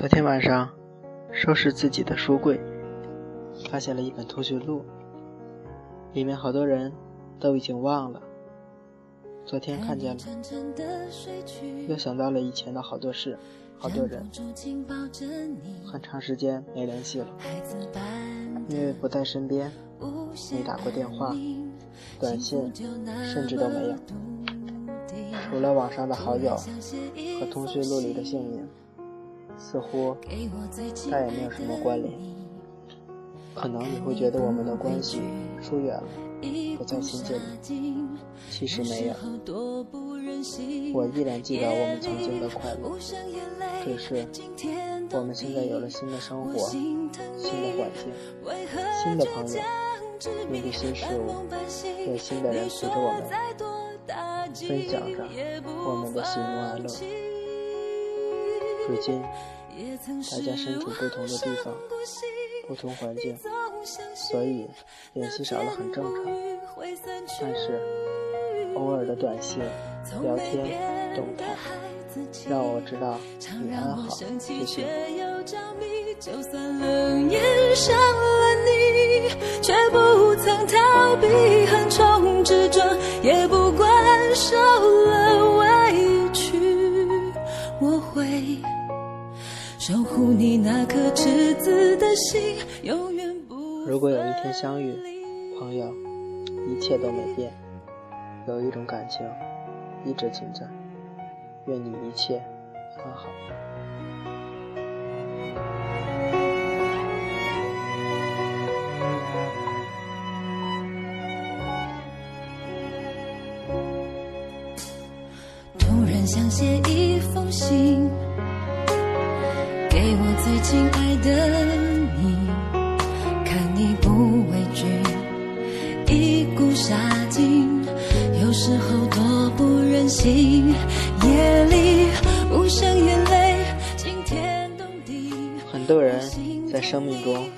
[0.00, 0.66] 昨天晚上
[1.30, 2.58] 收拾自己的书柜，
[3.68, 4.82] 发现了一本通讯录，
[6.14, 6.90] 里面好多人
[7.38, 8.22] 都已经忘了。
[9.44, 10.22] 昨天看见了，
[11.86, 13.38] 又想到了以前的好多事、
[13.76, 14.26] 好多人，
[15.84, 17.26] 很长时间没联系了，
[18.70, 19.70] 因为不在身边，
[20.50, 21.36] 没打过电话，
[22.18, 22.72] 短信
[23.22, 23.94] 甚至都没有，
[25.50, 26.56] 除了网上的好友
[27.38, 28.66] 和通讯录里的姓名。
[29.62, 30.16] 似乎
[31.10, 32.18] 再也没有什么关联，
[33.54, 35.20] 可能你会觉得我们的关系
[35.60, 36.04] 疏远了，
[36.78, 37.42] 不再亲近了。
[38.50, 39.14] 其实没有，
[40.94, 42.98] 我依然记得我们曾经的快乐，
[43.84, 44.26] 只是
[45.12, 47.18] 我们现在有了新的生活、新的
[47.76, 48.10] 环境、
[49.04, 49.60] 新的朋友，
[50.50, 51.44] 面对新事物，
[52.08, 53.22] 有新的人陪着我们，
[54.54, 55.28] 分享着
[55.86, 57.29] 我们的喜怒哀乐。
[58.90, 61.72] 如今，大家身处不同的地方，
[62.66, 63.38] 不同环境，
[64.16, 64.68] 所以
[65.12, 66.24] 联系少了很正常。
[67.40, 67.80] 但是，
[68.74, 69.62] 偶尔的短信、
[70.22, 71.56] 聊天、动态，
[72.48, 73.16] 让我知道
[73.62, 74.08] 你安好，
[74.40, 74.84] 谢谢。
[77.74, 77.92] 守
[90.10, 93.54] 护你那颗赤子的心，永远不
[93.86, 94.92] 如果有一天相遇，
[95.56, 95.86] 朋友，
[96.68, 97.52] 一切都没变，
[98.48, 99.24] 有一种感情
[100.04, 100.66] 一直存在，
[101.66, 102.42] 愿你一切
[102.98, 103.28] 安好。
[115.78, 117.99] 突然想写一封信。
[120.50, 121.64] 最亲爱的
[122.18, 122.36] 你，
[123.44, 124.84] 看你不畏惧，
[126.12, 126.96] 一股杀
[127.28, 127.84] 劲，
[128.42, 130.74] 有时候多不忍心。
[131.22, 132.08] 夜里
[132.52, 133.64] 无声眼泪
[133.96, 135.32] 惊天动地。
[135.70, 136.20] 很多人
[136.68, 137.48] 在生命中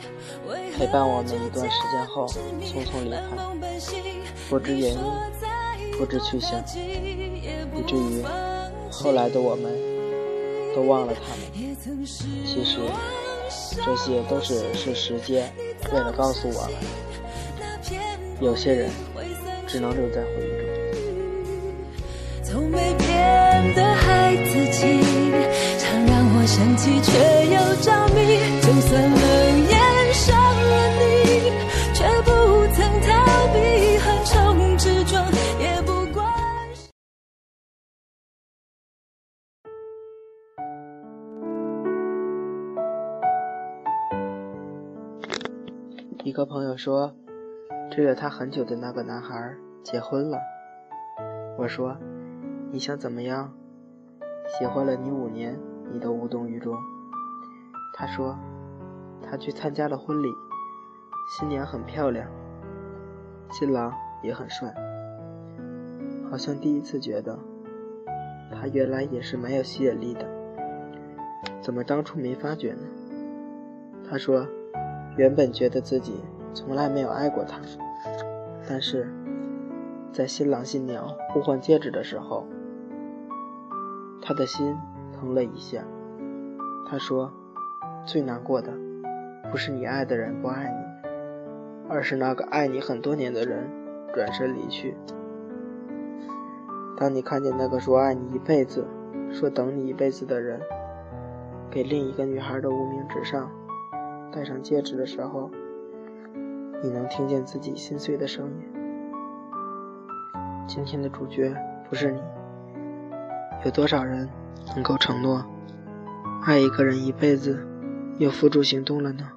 [0.76, 3.22] 陪伴我们一段时间后匆匆离开，
[4.50, 4.98] 不知原因，
[5.97, 6.62] 不知去向，
[7.75, 8.22] 以至于
[8.91, 9.91] 后来的我们。
[10.75, 11.41] 都忘了他们。
[12.44, 12.78] 其实，
[13.84, 15.53] 这些都只是时间
[15.93, 16.72] 为了告诉我们，
[18.41, 18.91] 有些人
[19.66, 20.66] 只能留在回忆中。
[22.44, 25.00] 从没变的孩子气，
[25.78, 27.11] 常让我生气却
[27.47, 28.51] 又着迷。
[46.25, 47.16] 一个朋友说，
[47.91, 50.38] 追了他很久的那个男孩结婚了。
[51.59, 51.97] 我说，
[52.71, 53.53] 你想怎么样？
[54.47, 55.59] 喜欢了你五年，
[55.93, 56.77] 你都无动于衷。
[57.94, 58.38] 他说，
[59.21, 60.28] 他去参加了婚礼，
[61.37, 62.28] 新娘很漂亮，
[63.50, 64.72] 新郎也很帅，
[66.31, 67.37] 好像第一次觉得，
[68.53, 70.25] 他原来也是蛮有吸引力的。
[71.61, 72.87] 怎么当初没发觉呢？
[74.09, 74.47] 他说。
[75.17, 76.15] 原本觉得自己
[76.55, 77.61] 从来没有爱过他，
[78.67, 79.12] 但是
[80.11, 82.47] 在新郎新娘互换戒指的时候，
[84.23, 84.75] 他的心
[85.12, 85.84] 疼了一下。
[86.89, 87.31] 他说
[88.05, 88.73] ：“最难过的
[89.50, 91.09] 不是你爱的人不爱你，
[91.89, 93.69] 而是那个爱你很多年的人
[94.15, 94.94] 转身离去。
[96.97, 98.87] 当你看见那个说爱你一辈子、
[99.31, 100.61] 说等你一辈子的人，
[101.71, 103.50] 给另一个女孩的无名指上。”
[104.32, 105.50] 戴上戒指的时候，
[106.82, 108.62] 你能听见自己心碎的声音。
[110.66, 111.55] 今天的主角
[111.88, 112.19] 不是你，
[113.67, 114.26] 有多少人
[114.75, 115.44] 能够承诺
[116.46, 117.62] 爱一个人一辈子，
[118.19, 119.29] 又付诸行动了呢？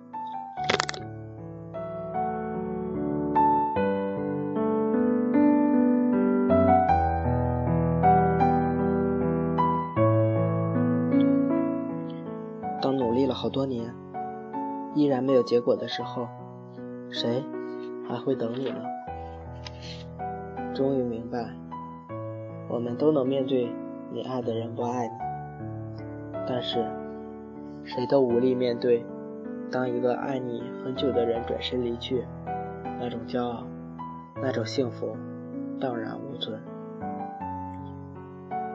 [12.81, 13.93] 当努力了好多年。
[14.95, 16.27] 依然没有结果的时候，
[17.11, 17.43] 谁
[18.07, 18.81] 还会等你呢？
[20.73, 21.53] 终于明白，
[22.69, 23.69] 我们都能面对
[24.11, 25.13] 你爱的人不爱你，
[26.47, 26.85] 但是
[27.83, 29.05] 谁都无力面对
[29.69, 32.25] 当一个爱你很久的人转身离去，
[32.99, 33.63] 那种骄傲，
[34.41, 35.15] 那种幸福
[35.79, 36.57] 荡然无存。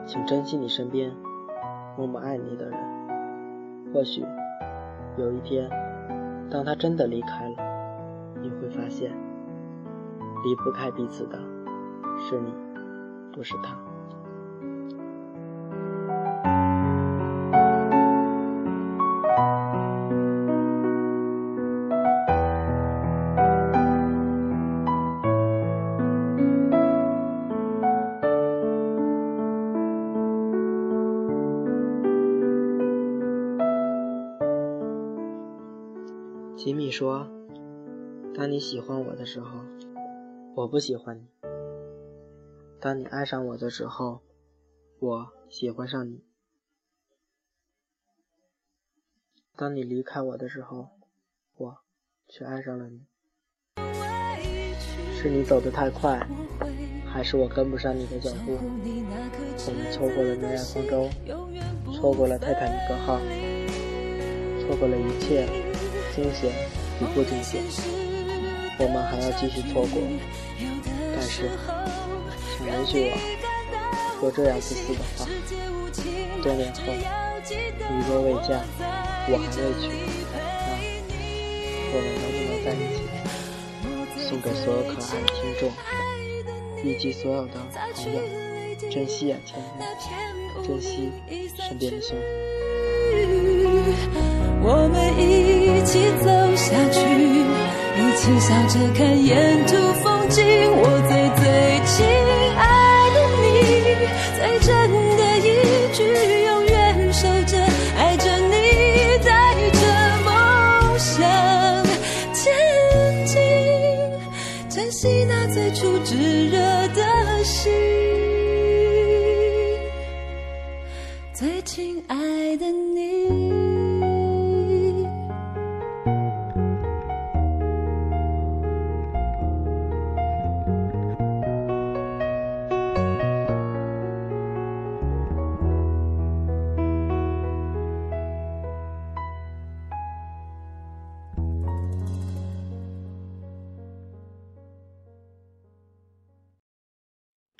[0.06, 1.12] 请珍惜你身边
[1.96, 2.78] 默默爱你的人，
[3.94, 4.24] 或许
[5.16, 5.70] 有一天，
[6.50, 7.56] 当他真的离开了，
[8.42, 9.10] 你会发现，
[10.44, 11.38] 离不开彼此的
[12.18, 12.52] 是你，
[13.32, 13.89] 不是他。
[36.70, 37.26] 吉米说
[38.32, 39.58] ：“当你喜欢我的时候，
[40.54, 41.24] 我不喜欢你；
[42.80, 44.20] 当你爱上我的时候，
[45.00, 46.18] 我喜欢上你；
[49.56, 50.90] 当你离开我的时候，
[51.56, 51.78] 我
[52.28, 53.00] 却爱上了你。
[55.20, 56.24] 是你走得太快，
[57.04, 58.52] 还是我跟不上你的脚步？
[58.52, 61.08] 我们错过了诺亚方舟，
[61.92, 63.18] 错过了泰坦尼克号，
[64.60, 65.48] 错过了一切。”
[66.14, 66.50] 惊险
[67.00, 67.62] 与不惊险，
[68.78, 70.00] 我们还要继续错过。
[71.14, 71.50] 但是，
[72.56, 73.12] 请允许
[74.20, 75.26] 我说这样自私的话：
[76.42, 76.78] 多年后，
[77.48, 78.48] 你若未嫁，
[79.28, 79.84] 我还未娶，
[80.32, 82.98] 那我们能不能在一起？
[84.28, 85.62] 送给所有可爱的听众，
[86.84, 87.54] 以及所有的
[87.94, 88.16] 朋友，
[88.90, 89.80] 珍惜眼前人，
[90.66, 91.10] 珍惜
[91.56, 92.16] 身边的幸
[94.14, 94.29] 福。
[94.62, 97.00] 我们一起走下去，
[97.96, 99.72] 一起笑着看沿途
[100.02, 100.44] 风景。
[100.76, 101.44] 我最最
[101.86, 102.04] 亲
[102.56, 102.62] 爱
[103.14, 103.48] 的你，
[104.36, 104.68] 最真
[105.16, 105.48] 的一
[105.94, 105.98] 句，
[106.44, 107.56] 永远守着，
[107.96, 108.54] 爱着你，
[109.24, 109.80] 带着
[110.26, 110.28] 梦
[110.98, 111.08] 想
[112.34, 112.52] 前
[113.24, 113.40] 进，
[114.68, 116.59] 珍惜那最初炙热